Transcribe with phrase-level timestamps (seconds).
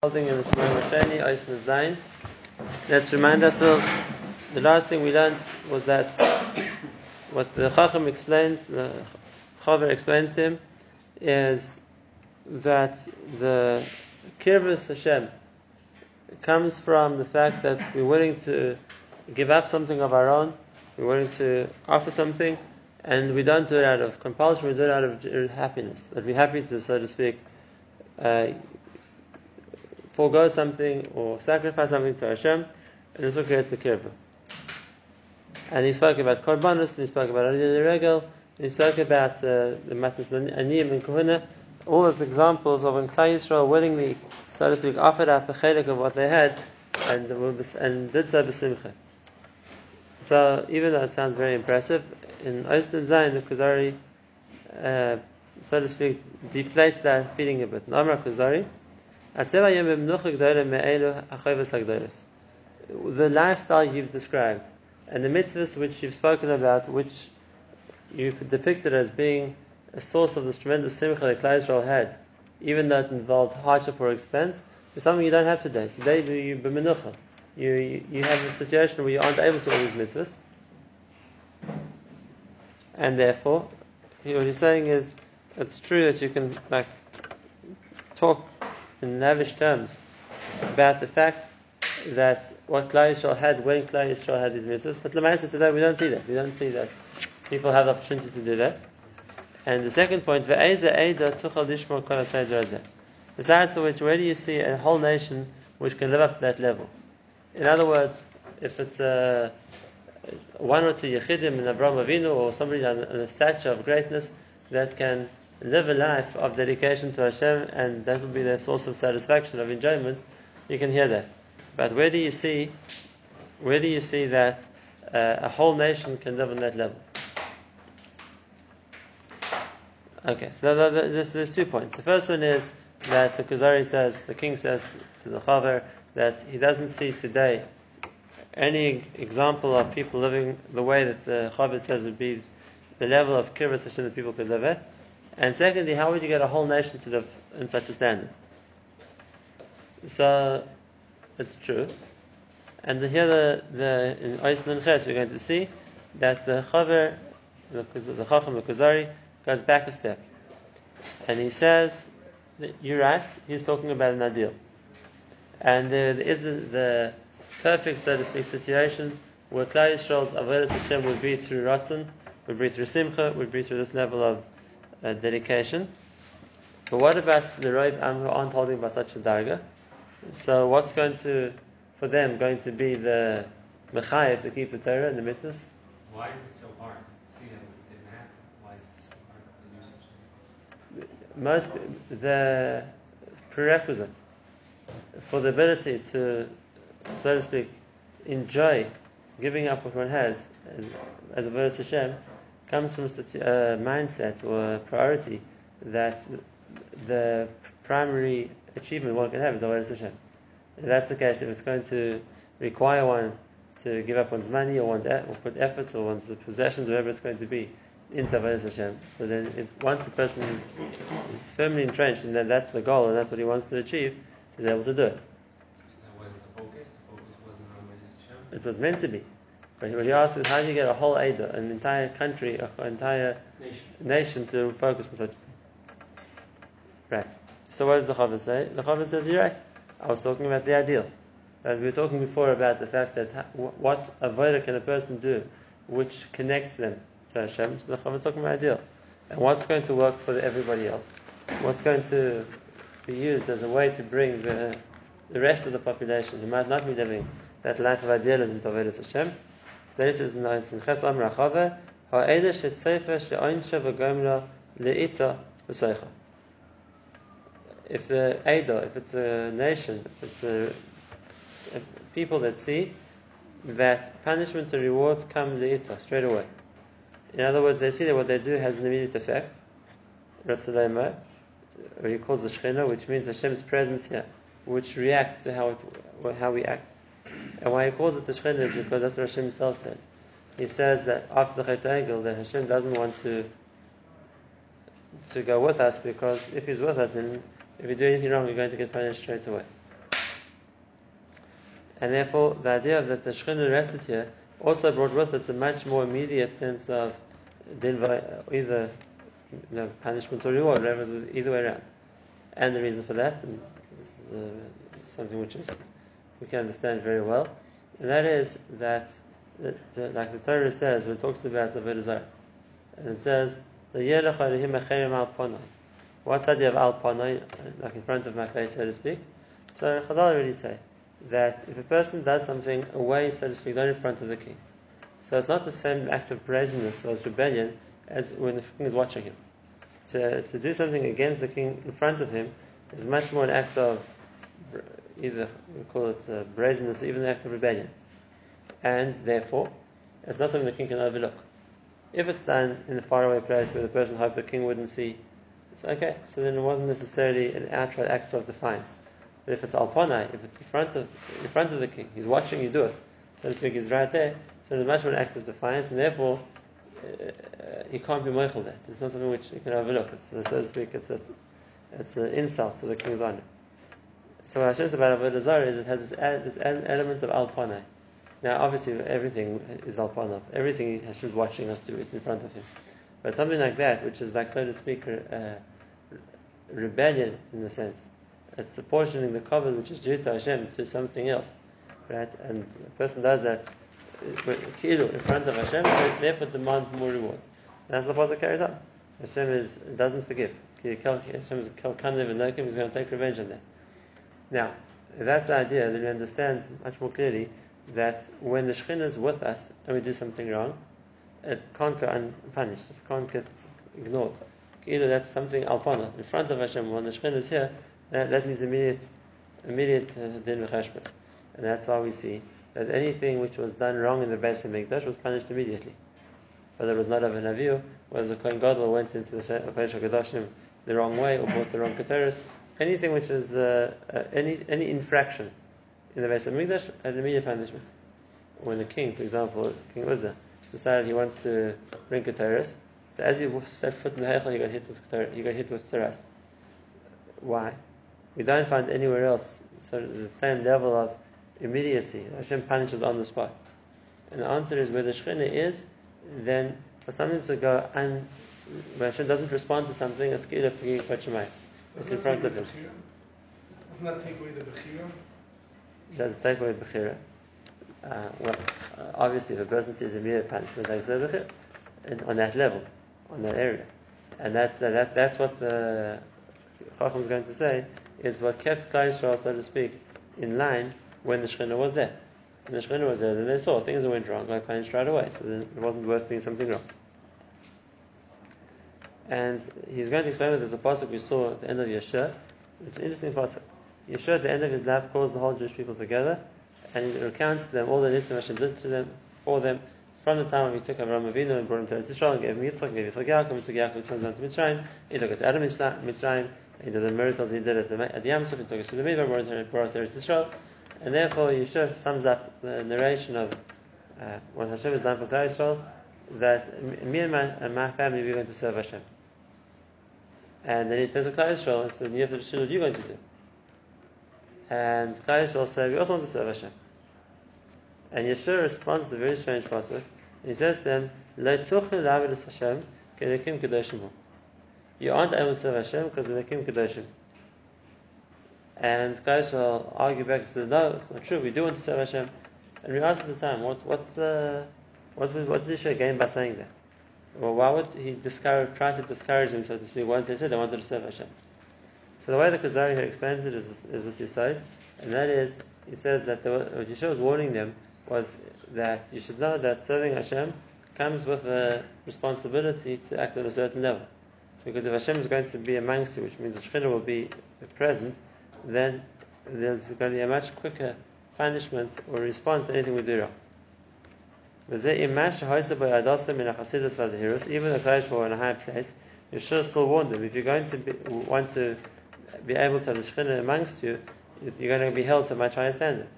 [0.00, 0.14] Let's
[3.12, 3.84] remind ourselves,
[4.54, 5.36] the last thing we learned
[5.68, 6.06] was that
[7.32, 8.92] what the Chacham explains, the
[9.64, 10.60] Chaver explains to him,
[11.20, 11.80] is
[12.46, 13.04] that
[13.40, 13.84] the
[14.38, 15.28] Kirvus Hashem
[16.42, 18.78] comes from the fact that we're willing to
[19.34, 20.54] give up something of our own,
[20.96, 22.56] we're willing to offer something,
[23.02, 26.06] and we don't do it out of compulsion, we do it out of happiness.
[26.12, 27.40] That we're happy to, so to speak,
[28.16, 28.52] uh,
[30.18, 32.66] forego something or sacrifice something to Hashem,
[33.14, 34.10] and this will create the kirbah.
[35.70, 38.24] And he spoke about korbanos, and he spoke about the regel,
[38.56, 41.46] and he spoke about uh, the matnas aniyim and kohuna,
[41.86, 44.16] all those examples of when Klal Yisrael willingly,
[44.54, 46.58] so to speak, offered up a chelik of what they had,
[47.06, 48.90] and and did so b'simcha.
[50.20, 52.02] So even though it sounds very impressive,
[52.44, 53.94] in Oyster Zayin, the Kuzari,
[54.82, 55.18] uh,
[55.62, 57.88] so to speak, deflates that feeling a bit.
[57.88, 58.66] Namra Kuzari,
[62.88, 64.66] the lifestyle you've described
[65.08, 67.28] and the mitzvahs which you've spoken about, which
[68.14, 69.54] you've depicted as being
[69.94, 72.16] a source of this tremendous simcha that Klal Yisrael had,
[72.60, 74.60] even though it involved hardship or expense,
[74.96, 75.88] is something you don't have today.
[75.88, 77.14] Today you b'menucha.
[77.56, 80.36] You, you, you have a situation where you aren't able to all these mitzvahs.
[82.94, 83.68] And therefore,
[84.24, 85.14] what you're saying is,
[85.56, 86.86] it's true that you can like
[88.14, 88.47] talk
[89.02, 89.98] in lavish terms
[90.62, 91.52] about the fact
[92.08, 95.80] that what Klal Yisrael had when Klal Yisrael had these mitzvahs, but Lamaisa today we
[95.80, 96.26] don't see that.
[96.28, 96.88] We don't see that
[97.50, 98.78] people have the opportunity to do that.
[99.66, 100.46] And the second point,
[103.36, 105.46] Besides which, where do you see a whole nation
[105.78, 106.88] which can live up to that level?
[107.54, 108.24] In other words,
[108.60, 109.52] if it's a
[110.58, 114.32] one or two Yechidim in Abraham Avinu or somebody on a stature of greatness
[114.70, 115.28] that can
[115.60, 119.60] live a life of dedication to Hashem, and that will be their source of satisfaction,
[119.60, 120.18] of enjoyment,
[120.68, 121.28] you can hear that.
[121.76, 122.70] But where do you see,
[123.60, 124.68] where do you see that
[125.12, 127.00] uh, a whole nation can live on that level?
[130.26, 131.96] Okay, so there's, there's two points.
[131.96, 132.72] The first one is
[133.04, 134.84] that the Kuzari says, the king says
[135.20, 135.82] to the Chaver,
[136.14, 137.64] that he doesn't see today
[138.54, 142.42] any example of people living the way that the Chaver says would be
[142.98, 144.86] the level of kibbutz Hashem that people could live at.
[145.38, 147.28] And secondly, how would you get a whole nation to live
[147.58, 148.28] in such a standard?
[150.06, 150.64] So
[151.38, 151.86] it's true.
[152.82, 155.68] And here the, the in Iceland Ches we're going to see
[156.16, 157.16] that the Chaver,
[157.70, 159.08] the, the Chacham, the Kuzari,
[159.46, 160.18] goes back a step.
[161.28, 162.06] And he says,
[162.82, 164.54] you're right, he's talking about an ideal.
[165.60, 167.12] And there is the,
[167.62, 169.18] perfect, so to speak, situation
[169.50, 172.06] where Klal Yisrael's Avodah Hashem would be through Ratzon,
[172.46, 174.44] would be through Simcha, would be through this level of
[175.02, 175.88] uh, dedication.
[176.90, 179.60] But what about the Rav Am who aren't holding by such a darga?
[180.32, 181.52] So what's going to,
[181.96, 183.44] for them, going to be the
[183.92, 185.58] mechayev to keep the Torah and the mitzvahs?
[186.12, 186.96] Why is it so hard?
[187.30, 187.60] See that
[187.90, 188.30] didn't happen.
[188.62, 190.06] Why is it so hard to do such
[190.96, 191.42] a thing?
[191.42, 191.70] Most
[192.22, 192.84] the
[193.50, 194.10] prerequisite
[195.20, 196.48] for the ability to,
[197.22, 197.70] so to speak,
[198.26, 198.86] enjoy
[199.40, 200.86] giving up what one has as,
[201.34, 202.14] as a verse Hashem
[202.70, 205.40] comes from such a mindset or a priority
[205.82, 206.22] that
[207.06, 207.48] the
[207.82, 210.12] primary achievement one can have is Avodah Hashem.
[210.76, 212.20] If that's the case, if it's going to
[212.60, 213.32] require one
[213.82, 217.20] to give up one's money or, one's or put effort or one's possessions, whatever it's
[217.20, 217.68] going to be,
[218.12, 218.98] in Avodah Hashem.
[219.16, 220.42] So then, if once a person
[221.34, 224.16] is firmly entrenched and then that's the goal and that's what he wants to achieve,
[224.56, 225.18] he's able to do it.
[225.18, 226.88] So that wasn't the focus.
[226.88, 228.58] The focus wasn't on Avodah Hashem.
[228.58, 229.22] It was meant to be.
[229.80, 232.58] But what he asks is, how do you get a whole Ada, an entire country,
[232.58, 233.86] an entire Nation.
[234.00, 236.26] nation to focus on such a thing?
[237.10, 237.34] Right.
[237.68, 238.68] So what does the Chavis say?
[238.74, 239.56] The Chavis says, you're right.
[240.00, 241.08] I was talking about the ideal.
[241.64, 245.18] And we were talking before about the fact that ha- what avodah can a person
[245.18, 245.42] do
[245.86, 247.00] which connects them
[247.32, 247.78] to Hashem.
[247.80, 248.80] So the Chavis is talking about ideal.
[249.30, 251.12] And what's going to work for everybody else?
[251.62, 252.44] What's going to
[253.06, 254.76] be used as a way to bring the,
[255.30, 257.26] the rest of the population who might not be living
[257.62, 259.32] that life of idealism to avodah Hashem?
[259.98, 261.76] This is in Ches Amr Achave,
[262.12, 264.46] Ha'ele shetzeifa she'oinsha v'gomra
[264.78, 265.36] le'ita
[265.68, 266.06] v'seicha.
[267.90, 270.72] If the Ada, if it's a nation, if it's a,
[272.14, 272.92] people that see
[273.64, 276.46] that punishment and rewards come le'ita, straight away.
[277.34, 279.58] In other words, they see that what they do has an immediate effect.
[280.46, 281.16] Ratzalema,
[282.00, 284.24] or he calls the Shechina, which means Hashem's presence here,
[284.64, 286.97] which reacts to how, it, how we act.
[287.62, 289.98] And why he calls it the Shechina is because that's what Hashem himself said.
[290.56, 293.44] He says that after the Chet Egel, that Hashem doesn't want to
[295.30, 297.42] to go with us because if He's with us, then
[297.78, 299.64] if we do anything wrong, we're going to get punished straight away.
[302.00, 305.52] And therefore, the idea of that the Shekhinah rested here also brought with it a
[305.52, 307.14] much more immediate sense of
[308.52, 308.90] either
[309.70, 311.82] know, punishment or reward, whatever it was, either way around.
[312.54, 313.60] And the reason for that, and
[313.98, 314.48] this is uh,
[315.16, 315.68] something which is
[316.40, 317.48] we can understand very well,
[317.98, 319.10] and that is that,
[319.58, 322.22] like the Torah says when it talks about the Avodah
[322.96, 323.62] and it says.
[323.90, 324.12] What's the
[326.52, 327.40] idea of Al Panai,
[327.80, 329.18] like in front of my face, so to speak?
[329.72, 330.76] So Chazal already say
[331.30, 334.36] that if a person does something away, so to speak, not in front of the
[334.36, 334.58] king,
[335.22, 338.92] so it's not the same act of brazenness or rebellion as when the king is
[338.92, 339.36] watching him.
[340.08, 342.52] To, to do something against the king in front of him
[342.92, 344.06] is much more an act of
[345.22, 347.88] either we call it uh, brazenness, even an act of rebellion,
[348.82, 349.70] and therefore
[350.24, 351.34] it's not something the king can overlook.
[352.12, 355.16] If it's done in a faraway place where the person hoped the king wouldn't see,
[355.72, 356.16] it's okay.
[356.26, 358.98] So then it wasn't necessarily an outright act of defiance.
[359.44, 361.08] But if it's alpanai, if it's in front of
[361.42, 363.00] in front of the king, he's watching you do it,
[363.42, 364.34] so to speak, he's right there.
[364.68, 366.38] So it's much more an act of defiance, and therefore
[367.02, 368.78] uh, he can't be moichel that.
[368.88, 370.10] It's not something which you can overlook.
[370.12, 371.20] It's so to speak, it's a,
[371.92, 373.42] it's an insult to the king's honor.
[374.48, 377.82] So what Hashem says about Avodah Zarah is it has this, this element of alpanai.
[378.42, 380.40] Now, obviously, everything is alpanai.
[380.54, 382.62] Everything Hashem's watching us do is in front of Him.
[383.22, 385.56] But something like that, which is like so to speak, uh,
[386.72, 388.08] rebellion in a sense,
[388.56, 391.52] it's apportioning the cover which is due to Hashem to something else,
[392.08, 392.34] right?
[392.36, 397.38] And a person does that uh, in front of Hashem, so therefore demands more reward.
[397.88, 398.78] And that's the pasuk carries on.
[399.20, 400.54] Hashem is doesn't forgive.
[400.82, 403.60] Hashem is He's going to take revenge on that.
[404.50, 404.72] Now,
[405.18, 407.48] that's the idea, then we understand much more clearly
[407.94, 410.76] that when the Shekhinah is with us and we do something wrong,
[411.44, 412.90] it can't go unpunished.
[412.90, 413.46] It can't get
[413.96, 414.32] ignored.
[414.86, 417.70] Either that's something alpana in front of Hashem when the Shekhinah is here.
[418.10, 419.06] That, that means immediate,
[419.66, 421.04] immediate uh, din v'cheshbon,
[421.54, 422.40] and that's why we see
[422.72, 425.94] that anything which was done wrong in the Beis Hamikdash was punished immediately.
[426.78, 430.46] Whether it was Nadav and Avihu, whether the Kohen Gadol went into the Kodesh HaKadoshim
[430.86, 432.36] the wrong way or bought the wrong keteris,
[432.80, 435.50] anything which is uh, uh, any any infraction
[436.16, 437.84] in the Beis Hamikdash had an immediate punishment.
[438.60, 440.34] When the king, for example, King Uzzah,
[440.72, 441.74] decided he wants to
[442.08, 442.74] bring keteris,
[443.12, 445.54] so as he set foot in the Heichal, he got hit with keteris, he got
[445.54, 446.16] hit with tsaras.
[447.40, 447.72] Why?
[448.36, 451.16] We don't find anywhere else so the same level of
[451.60, 452.24] immediacy.
[452.36, 453.52] Hashem punishes on the spot.
[454.30, 455.84] And the answer is where the Shekhinah is,
[456.38, 458.26] then for something to go and
[458.98, 461.46] when Hashem doesn't respond to something, it's Kira Pigi Pachimai.
[461.96, 462.66] It's in front of him.
[463.90, 465.10] Doesn't that take away the Bechira?
[466.16, 467.16] Does it take away Bechira?
[468.04, 468.56] Uh, well,
[468.96, 471.50] uh, obviously, if a person sees immediate punishment, away Bechira.
[472.04, 472.82] And on that level,
[473.30, 473.84] on that area.
[474.38, 476.20] And that's, uh, that, that's what the
[476.98, 477.84] Chacham is going to say,
[478.22, 479.92] is what kept Klal Yisrael, so to speak,
[480.38, 482.16] in line when the Shekhinah was there.
[482.66, 485.06] When the Shekhinah was there, then they saw things that went wrong, like punished right
[485.06, 485.28] away.
[485.32, 486.82] So then it wasn't worth doing something wrong.
[489.28, 491.88] And he's going to explain with us a pasuk we saw at the end of
[491.88, 492.32] Yeshua.
[492.86, 493.62] It's an interesting pasuk.
[494.10, 496.40] Yeshua at the end of his life calls the whole Jewish people together
[496.94, 499.10] and he recounts to them all the nisim Hashem did to them,
[499.44, 499.80] for them,
[500.24, 502.42] from the time when he took Avraham Avinu and brought him to Eretz Yisrael and
[502.42, 505.30] gave him Yitzchak, gave Yitzchak Yaakov, he took Yaakov, he down to Mitzrayim, he took
[505.30, 506.48] us out of Mitzrayim,
[506.84, 508.86] he did the miracles he did at the, at the Yam Suf, he took us
[508.88, 510.52] to the Midbar, us- brought us to Eretz Yisrael,
[511.02, 513.52] and therefore Yeshua sums up the narration of
[514.20, 515.80] uh, what Hashem has done for Klal Yisrael,
[516.38, 519.00] that me and my, and my family, we're going to serve Hashem.
[520.64, 522.94] And then he turns to Klal Yisrael and says, Niyaf Shul, what are you going
[522.94, 523.18] to do?
[524.70, 526.70] And Klal Yisrael said, we also want to serve Hashem.
[528.10, 530.00] And Yeshua responds to the very strange pasuk,
[530.44, 532.82] he says to them, "Lo tuchnu la'aved es Hashem
[533.20, 534.10] kedoshim hu."
[534.98, 537.04] You aren't able to serve Hashem because of Elekim kedoshim.
[538.78, 541.40] And Klal Yisrael argue back and say, "No, it's not true.
[541.40, 542.30] We do want to serve Hashem."
[542.82, 544.66] And we asked at the time, "What, what's the
[545.14, 546.70] what, what does Yeshua gain by saying that?"
[547.36, 550.50] Well, why would he discourage, try to discourage them, so to speak, once they said
[550.50, 551.28] they wanted to serve Hashem?
[552.20, 554.62] So the way the Kuzari here explains it is this, is this
[555.00, 555.56] and that is,
[555.88, 557.74] he says that the, what Yeshua was warning them
[558.08, 558.36] was
[558.72, 560.52] that you should know that serving Hashem
[560.96, 564.02] comes with a responsibility to act on a certain level.
[564.64, 567.30] Because if Hashem is going to be amongst you, which means the Shekhinah will be
[567.76, 568.16] present,
[568.64, 569.02] then
[569.46, 570.96] there's going to be a much quicker
[571.36, 573.32] punishment or response to anything we do wrong.
[574.70, 574.98] Even the
[577.82, 578.94] Kodesh were in a high place,
[579.32, 580.22] you should still warn them.
[580.22, 580.92] If you're going to be,
[581.26, 581.76] want to
[582.46, 583.98] be able to have the Shekhinah amongst you,
[584.58, 586.08] you're going to be held to much higher standard.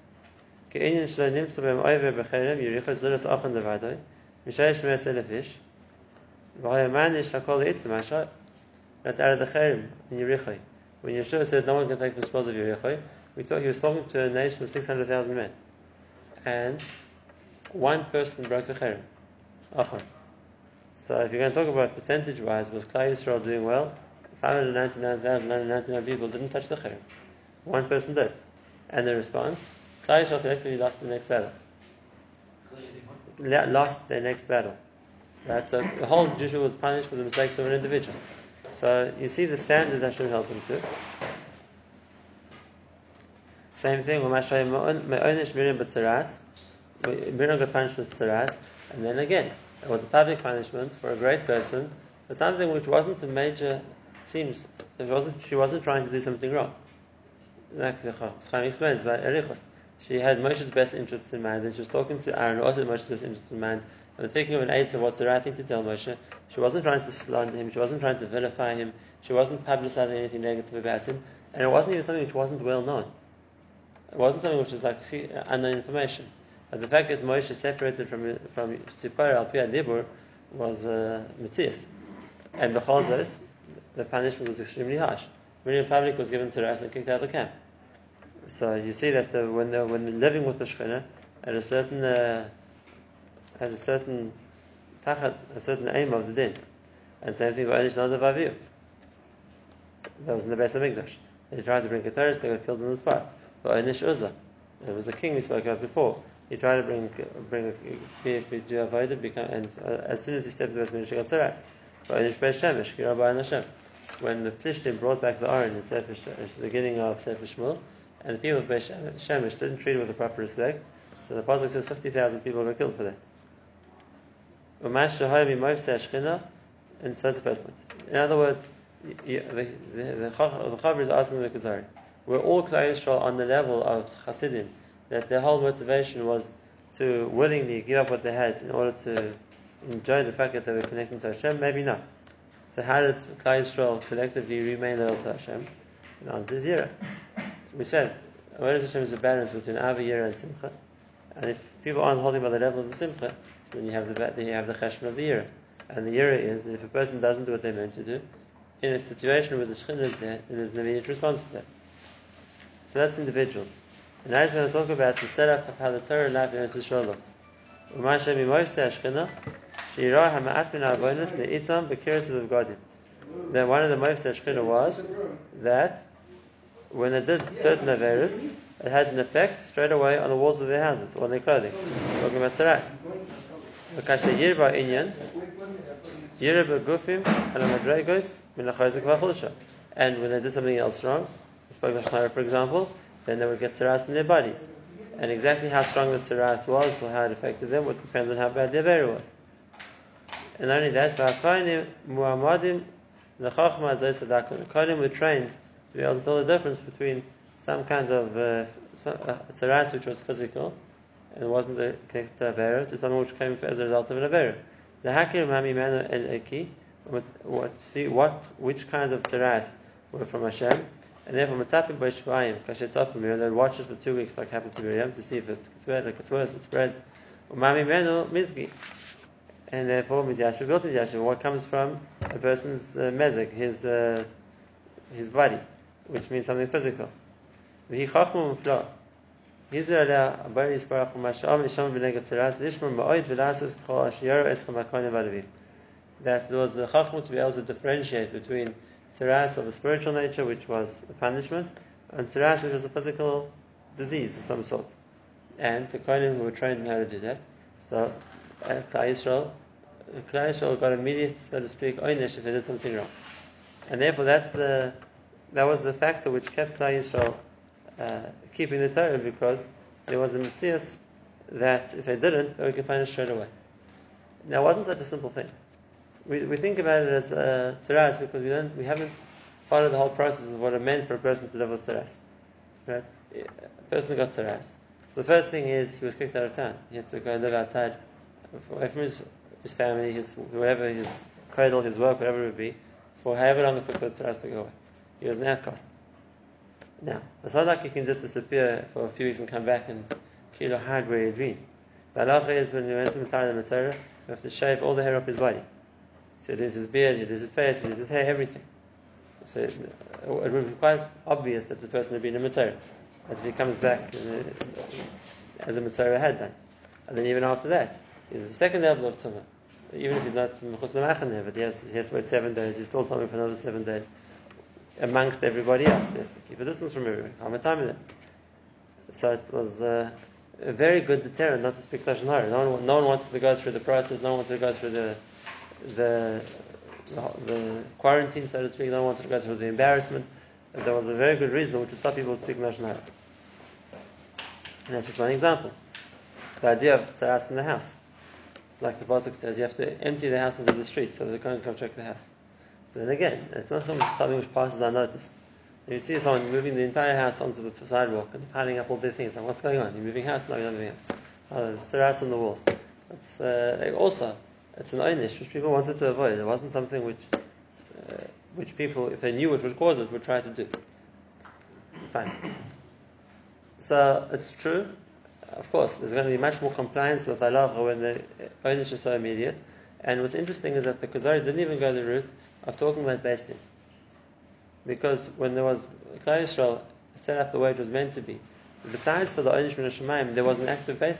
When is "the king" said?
105.05-105.35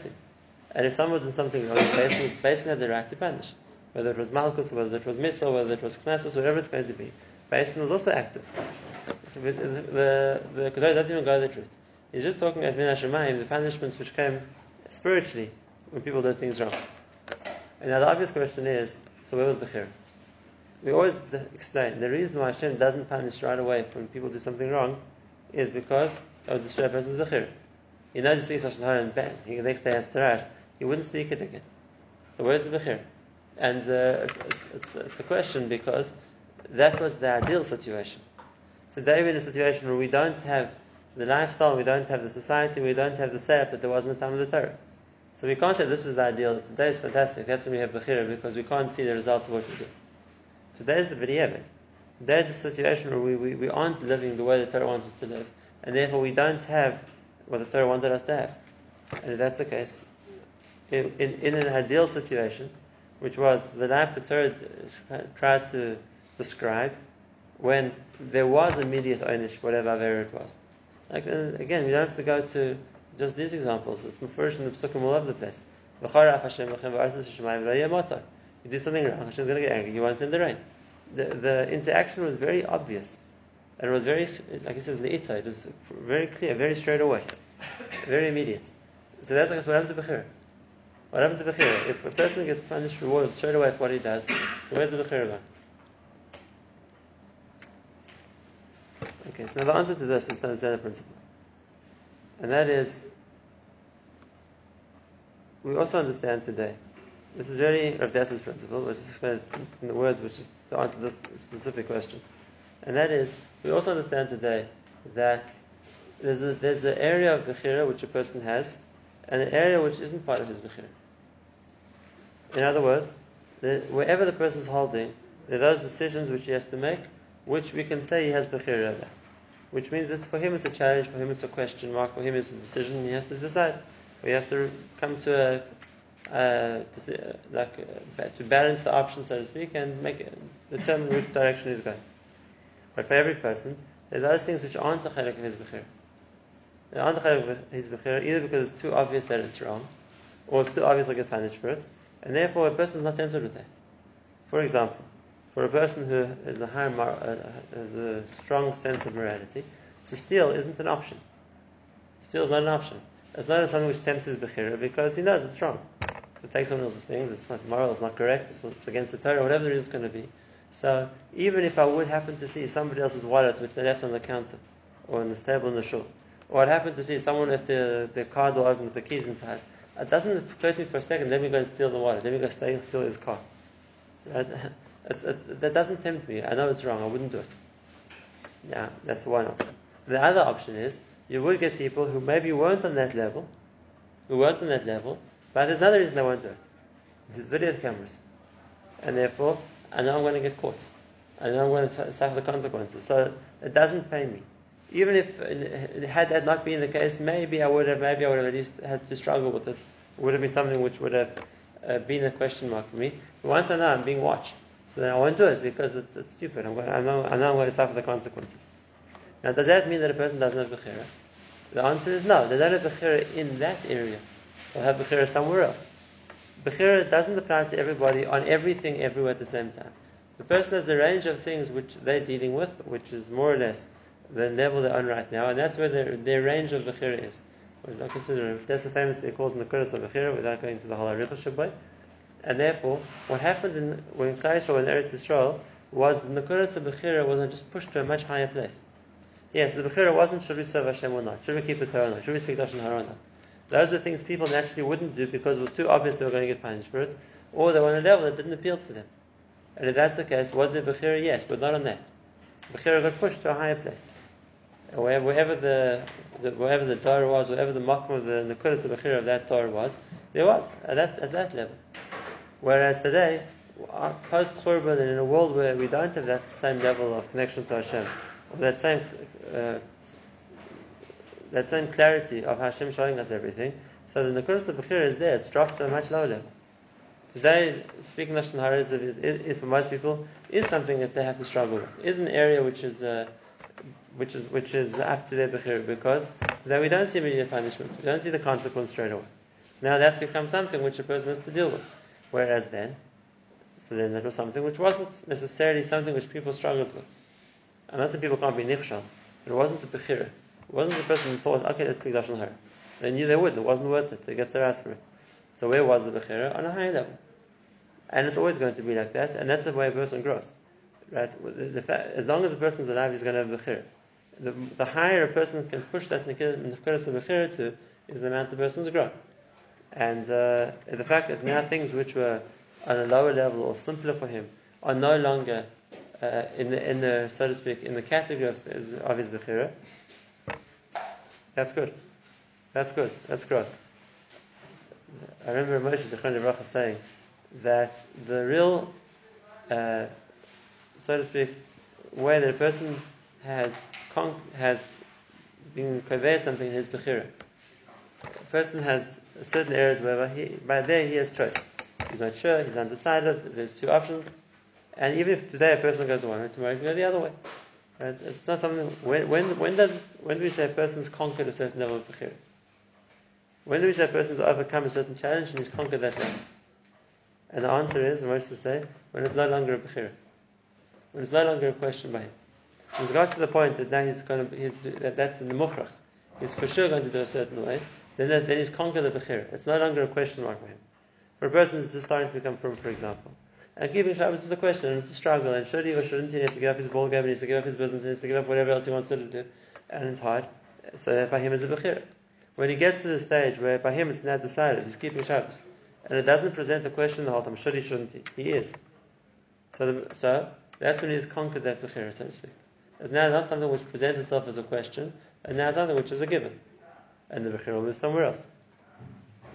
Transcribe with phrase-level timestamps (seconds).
[0.73, 3.53] And if someone did something wrong, Din had the right to punish.
[3.93, 6.87] Whether it was Malchus, whether it was Missal, whether it was Knesset, whatever it's going
[6.87, 7.11] to be.
[7.49, 8.47] Din was also active.
[9.27, 11.67] So the, the, the doesn't even go that route.
[12.11, 14.41] He's just talking about Min Shemaim, the punishments which came
[14.89, 15.51] spiritually
[15.91, 16.73] when people did things wrong.
[17.81, 19.87] And now the obvious question is, so where was Bechir?
[20.83, 21.15] We always
[21.53, 24.99] explain the reason why Hashem doesn't punish right away when people do something wrong
[25.53, 27.47] is because of destroy a person's Bechir.
[28.13, 30.45] He knows he speaks Hara and bang, he, the next day has tzaras,
[30.81, 31.61] he wouldn't speak it again.
[32.31, 33.01] So where's the Bechir?
[33.55, 36.11] And uh, it's, it's, it's, a question because
[36.71, 38.19] that was the ideal situation.
[38.95, 40.73] Today we're in a situation where we don't have
[41.15, 44.05] the lifestyle, we don't have the society, we don't have the setup that there was
[44.05, 44.75] in the time of the Torah.
[45.35, 46.59] So we can't say this is the ideal.
[46.61, 47.45] Today is fantastic.
[47.45, 49.85] That's when we have Bechira because we can't see the results of what we do.
[50.77, 51.67] Today is the B'di'evet.
[52.17, 55.05] Today is a situation where we, we, we aren't living the way the Torah wants
[55.05, 55.45] us to live,
[55.83, 57.03] and therefore we don't have
[57.45, 58.57] what the Torah wanted us to have.
[59.21, 60.03] And if that's the case,
[60.91, 62.69] in, in, an ideal situation,
[63.19, 64.53] which was the life the Torah
[65.35, 65.97] tries to
[66.37, 66.93] describe,
[67.57, 70.55] when there was immediate onish, whatever Avera it was.
[71.09, 72.77] Like, uh, again, we don't have to go to
[73.17, 74.03] just these examples.
[74.05, 75.61] It's first in the psukim all over the place.
[76.01, 76.07] You
[78.69, 79.93] do something wrong, Hashem's going to get angry.
[79.93, 80.57] You want to send the rain.
[81.15, 83.19] The, the interaction was very obvious.
[83.79, 84.27] And it was very,
[84.63, 87.23] like he says in the Ita, it was very clear, very straight away,
[88.07, 88.69] very immediate.
[89.23, 90.23] So that's like what happened to Bechira.
[91.11, 91.89] What happened to Bechira?
[91.89, 95.03] If a person gets punished, rewarded straight away for what he does, so where's the
[95.03, 95.39] Bechira gone?
[99.29, 101.13] Okay, so the answer to this is to understand a principle.
[102.39, 103.01] And that is,
[105.63, 106.75] we also understand today
[107.35, 109.41] this is really Rav Dessler's principle, which is explained
[109.81, 112.19] in the words which is to answer this specific question.
[112.83, 114.67] And that is, we also understand today
[115.15, 115.45] that
[116.21, 118.77] there's a, there's an area of Bechira which a person has,
[119.27, 120.85] and an area which isn't part of his Bechira.
[122.55, 123.15] In other words,
[123.61, 125.13] the, wherever the person is holding,
[125.47, 126.99] there are those decisions which he has to make,
[127.45, 129.09] which we can say he has Bechira about.
[129.71, 132.21] Which means it's for him it's a challenge, for him it's a question mark, for
[132.21, 133.75] him it's a decision, he has to decide.
[134.23, 135.63] He has to come to a
[136.31, 136.85] to,
[137.29, 137.73] uh, like
[138.19, 140.25] uh, to balance the options, so to speak, and make
[140.69, 141.99] determine which direction he's going.
[142.95, 143.77] But for every person,
[144.09, 145.63] there are those things which aren't a chelik of his bechira.
[145.69, 149.85] They aren't a chelik of bechira either because it's too obvious that it's wrong,
[150.47, 151.83] or it's too obvious to get punished for it,
[152.23, 153.65] and therefore a person is not tempted with that.
[154.49, 155.03] For example,
[155.53, 157.37] for a person who has a high uh,
[157.75, 159.63] has a strong sense of morality,
[160.07, 161.19] to steal isn't an option.
[162.21, 162.99] Steal is not an option.
[163.35, 165.79] It's not something which tempts his bechira because he knows it's wrong
[166.41, 167.31] to take someone else's things.
[167.31, 169.91] It's not moral, it's not correct, it's, it's against the Torah, whatever the reason it's
[169.91, 170.27] going to be.
[170.73, 174.11] So even if I would happen to see somebody else's wallet which they left on
[174.11, 174.57] the counter
[175.07, 176.05] or in the table in the shul,
[176.51, 179.61] or I'd to see someone left the, their car door open with the keys inside,
[179.97, 182.23] it doesn't occur to me for a second, let me go and steal the wallet,
[182.23, 183.39] let me go stay and steal his car.
[184.25, 184.47] Right?
[185.09, 186.43] It's, it's, that doesn't tempt me.
[186.43, 187.47] I know it's wrong, I wouldn't do it.
[188.69, 189.69] Yeah, that's one option.
[190.07, 193.47] The other option is you would get people who maybe weren't on that level,
[194.27, 195.17] who weren't on that level,
[195.53, 196.57] but there's another reason I won't do it.
[197.29, 198.19] This is video cameras.
[199.01, 199.57] And therefore,
[199.91, 200.77] I know I'm going to get caught.
[201.39, 203.03] I know I'm going to suffer the consequences.
[203.03, 204.41] So it doesn't pay me.
[204.91, 205.37] Even if,
[206.05, 208.53] had that not been the case, maybe I would have, maybe I would have at
[208.53, 209.77] least had to struggle with it.
[209.77, 211.45] It would have been something which would have
[211.87, 213.13] uh, been a question mark for me.
[213.41, 214.53] But once I know I'm being watched,
[214.89, 216.65] so then I won't do it because it's, it's stupid.
[216.65, 218.67] I'm going, I, know, I know I'm going to suffer the consequences.
[219.43, 221.05] Now, does that mean that a person doesn't have Bechira?
[221.73, 222.47] The answer is no.
[222.49, 224.19] They don't have Bechira in that area.
[224.73, 225.89] they'll have Bechira somewhere else.
[226.65, 229.91] Bechira doesn't apply to everybody on everything everywhere at the same time.
[230.37, 233.57] The person has a range of things which they're dealing with, which is more or
[233.57, 233.87] less
[234.33, 237.39] the level they're on right now, and that's where their, their range of Bechira is.
[237.87, 238.65] Is not considered.
[238.67, 241.71] That's the famous they calls Nakudas of Bechira without going to the whole Shabbat.
[242.43, 245.59] And therefore, what happened in, when Yisrael and Eretz Yisrael
[245.91, 248.77] was the Nakudas of Bechira was just pushed to a much higher place.
[249.53, 252.07] Yes, the Bechira wasn't should we serve Hashem or not, should we keep the Torah
[252.07, 253.17] or not, should we speak Lashon Hara or not.
[253.69, 256.47] Those were things people naturally wouldn't do because it was too obvious they were going
[256.47, 257.17] to get punished for it,
[257.51, 259.05] or they were on a level that didn't appeal to them.
[259.75, 261.21] And if that's the case, was there Bechira?
[261.21, 261.99] Yes, but not on that.
[262.73, 264.07] Bechira got pushed to a higher place.
[264.93, 266.03] Wherever, the,
[266.41, 269.69] the wherever the Torah was, wherever the makom of the Nakudas of of that Torah
[269.69, 269.95] was,
[270.33, 271.75] there was at that at that level.
[272.59, 273.41] Whereas today,
[274.29, 277.63] post Churban and in a world where we don't have that same level of connection
[277.65, 278.05] to Hashem,
[278.51, 278.99] or that same
[279.53, 279.79] uh,
[281.51, 283.73] that same clarity of Hashem showing us everything,
[284.05, 285.37] so the Nakudas of Bechira is there.
[285.37, 286.51] It's dropped to a much lower level.
[287.31, 291.37] Today, speaking Lashon Hara is, is, is, for most people is something that they have
[291.37, 291.89] to struggle with.
[292.03, 293.27] Is an area which is uh,
[294.17, 296.29] which is which is up to their bechir because
[296.63, 297.91] today we don't see immediate punishment.
[297.97, 299.23] We don't see the consequence straight away.
[299.79, 301.83] So now that's become something which a person has to deal with.
[302.31, 302.95] Whereas then,
[303.77, 307.05] so then that was something which wasn't necessarily something which people struggled with.
[307.89, 309.01] I'm not saying people can't be nichshal,
[309.43, 310.21] but it wasn't a bechira.
[310.21, 310.31] It
[310.73, 312.53] wasn't the person who thought, okay, let's speak Lashon Hara.
[313.01, 313.57] They knew they would.
[313.57, 314.25] It wasn't worth it.
[314.25, 315.03] They get their ass for it.
[315.57, 316.57] So where was the bechira?
[316.57, 317.17] On a high level.
[318.09, 320.51] And it's always going to be like that, and that's the way a person grows.
[321.11, 321.31] Right?
[321.43, 323.83] The, as long as a person's alive, he's going to have bechira.
[324.39, 327.73] The, the higher a person can push that nekudas of bechira to,
[328.07, 329.11] is the amount the person's grown.
[329.93, 332.41] And uh, the fact that now things which were
[332.87, 334.47] on a lower level or simpler for him
[334.81, 335.65] are no longer
[336.21, 338.67] uh, in the in the so to speak in the category of,
[339.01, 339.71] of his bechira.
[341.55, 341.93] That's good.
[342.73, 343.11] That's good.
[343.27, 343.67] That's growth.
[345.45, 346.95] I remember Moshe Zichron Baruch saying
[347.63, 347.93] that
[348.27, 348.93] the real,
[349.69, 350.05] uh,
[351.05, 351.49] so to speak,
[352.13, 352.99] way that a person
[353.43, 353.79] has
[354.13, 354.87] con- has
[355.73, 357.25] been conveyed something in his bechira.
[358.23, 361.63] A person has certain areas where he, by there he has choice.
[362.11, 364.29] He's not sure, he's undecided, there's two options.
[364.97, 367.19] And even if today a person goes one way, tomorrow he can go the other
[367.19, 367.31] way.
[367.99, 368.15] Right?
[368.21, 371.53] It's not something, when, when, when, does, when do we say a person's conquered a
[371.53, 372.33] certain level of bechira?
[373.63, 376.39] When do we say a person's overcome a certain challenge and he's conquered that level?
[377.51, 380.11] And the answer is, Moshe to say, when it's no longer a bechira.
[381.15, 382.31] It's no longer a question by him.
[382.99, 385.55] He's got to the point that now he's going to, he's, that that's in the
[385.55, 385.89] mukhrach.
[386.39, 387.79] He's for sure going to do a certain way.
[388.17, 389.51] Then, then he's conquered the bechira.
[389.53, 390.77] It's no longer a question mark for him.
[391.39, 393.31] For a person who's just starting to become firm, for example.
[393.77, 396.31] And keeping Shabbos is a question, and it's a struggle, and should he or shouldn't
[396.31, 396.37] he?
[396.37, 398.03] He has to give up his ball game, he has to give up his business,
[398.03, 399.45] he has to give up whatever else he wants to do,
[399.89, 400.45] and it's hard.
[400.95, 402.03] So that by him is a bechira.
[402.55, 405.57] When he gets to the stage where by him it's now decided, he's keeping Shabbos,
[406.05, 408.43] and it doesn't present the question the whole time, should he, shouldn't he?
[408.43, 408.75] He is.
[409.77, 410.49] So, the, so
[410.81, 412.49] that's when he's conquered that bechira, so to speak.
[412.99, 415.13] It's now not something which presents itself as a question,
[415.45, 416.59] and now it's something which is a given.
[417.29, 418.47] And the will move somewhere else.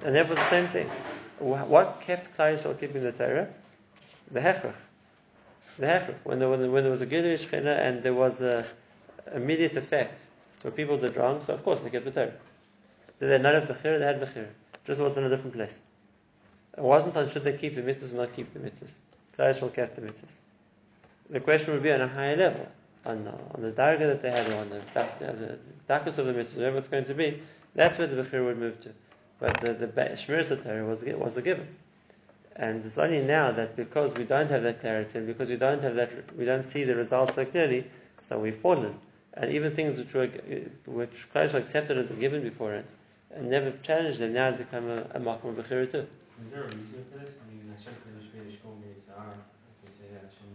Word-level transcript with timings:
And 0.04 0.14
therefore 0.14 0.36
the 0.36 0.48
same 0.48 0.68
thing. 0.68 0.88
What 1.40 2.00
kept 2.00 2.36
Klal 2.36 2.54
Yisrael 2.54 2.78
keeping 2.78 3.02
the 3.02 3.10
Torah? 3.10 3.48
The 4.30 4.38
hechrach. 4.38 4.76
The 5.78 5.86
hechrach. 5.86 6.14
When 6.22 6.38
there, 6.38 6.48
when 6.48 6.60
there, 6.60 6.90
was 6.90 7.00
a 7.00 7.06
Gilui 7.06 7.36
Shechina 7.36 7.76
and 7.76 8.04
there 8.04 8.14
was 8.14 8.40
a 8.40 8.64
immediate 9.34 9.76
effect 9.76 10.20
for 10.60 10.70
people 10.70 10.96
did 10.96 11.16
wrong, 11.16 11.42
so 11.42 11.54
of 11.54 11.64
course 11.64 11.80
they 11.80 11.90
kept 11.90 12.04
the 12.04 12.12
Torah. 12.12 12.32
Did 13.18 13.28
they 13.30 13.38
not 13.38 13.54
have 13.54 13.64
bechira? 13.64 13.98
They 13.98 14.04
had 14.04 14.20
bechira. 14.20 14.48
Just 14.86 15.00
was 15.00 15.16
in 15.16 15.24
a 15.24 15.28
different 15.28 15.54
place. 15.54 15.80
It 16.78 16.84
wasn't 16.84 17.16
on 17.16 17.28
should 17.30 17.42
they 17.42 17.58
keep 17.58 17.74
the 17.74 17.82
mitzvahs 17.82 18.12
or 18.12 18.18
not 18.18 18.36
keep 18.36 18.52
the 18.52 18.60
mitzvahs. 18.60 18.94
Klal 19.36 19.50
Yisrael 19.50 19.74
kept 19.74 19.96
the 19.96 20.02
mitzvahs. 20.02 20.38
The 21.30 21.40
question 21.40 21.74
would 21.74 21.82
be 21.82 21.92
on 21.92 22.00
a 22.00 22.08
higher 22.08 22.36
level, 22.36 22.68
on 23.04 23.24
the, 23.24 23.32
on 23.32 23.62
the 23.62 23.72
darga 23.72 24.00
that 24.00 24.22
they 24.22 24.30
had, 24.30 24.48
or 24.48 24.56
on 24.56 24.70
the, 24.70 24.78
uh, 25.00 25.32
the, 25.32 25.58
dakas 25.88 26.18
of 26.18 26.26
the 26.26 26.32
mitzvah, 26.32 26.60
whatever 26.60 26.78
it's 26.78 26.88
going 26.88 27.04
to 27.04 27.14
be. 27.14 27.42
That's 27.74 27.98
where 27.98 28.06
the 28.06 28.22
bechir 28.22 28.44
would 28.44 28.58
move 28.58 28.80
to. 28.80 28.90
But 29.38 29.60
the, 29.60 29.74
the 29.74 29.88
shmir 29.88 30.62
Torah 30.62 30.84
was 30.84 31.02
was 31.02 31.36
a 31.36 31.42
given. 31.42 31.68
And 32.54 32.82
it's 32.84 32.96
only 32.96 33.20
now 33.20 33.52
that 33.52 33.76
because 33.76 34.14
we 34.14 34.24
don't 34.24 34.48
have 34.50 34.62
that 34.62 34.80
clarity 34.80 35.18
and 35.18 35.26
because 35.26 35.50
we 35.50 35.56
don't 35.56 35.82
have 35.82 35.94
that, 35.96 36.34
we 36.36 36.46
don't 36.46 36.62
see 36.62 36.84
the 36.84 36.96
results 36.96 37.34
so 37.34 37.44
clearly, 37.44 37.84
so 38.18 38.38
we've 38.38 38.56
fallen. 38.56 38.98
And 39.34 39.52
even 39.52 39.74
things 39.74 39.98
which 39.98 40.14
were 40.14 40.28
which 40.86 41.28
Klal 41.34 41.52
accepted 41.52 41.98
as 41.98 42.10
a 42.10 42.14
given 42.14 42.42
before 42.42 42.72
it 42.72 42.86
and 43.36 43.50
never 43.50 43.72
challenged 43.82 44.18
them 44.18 44.32
now 44.32 44.46
has 44.46 44.56
become 44.56 44.88
a, 44.88 45.06
a 45.12 45.20
of 45.20 45.42
bechira 45.42 45.90
too. 45.90 46.06
Is 46.40 46.50
there 46.50 46.62
a 46.62 46.76
reason 46.76 47.04
for 47.12 47.18
this? 47.18 47.36
I 47.36 47.52
mean, 47.52 47.70
Hashem 47.76 47.92
Yitzhar, 47.92 49.36
we 49.84 49.92
say 49.92 50.08
Hashem 50.14 50.48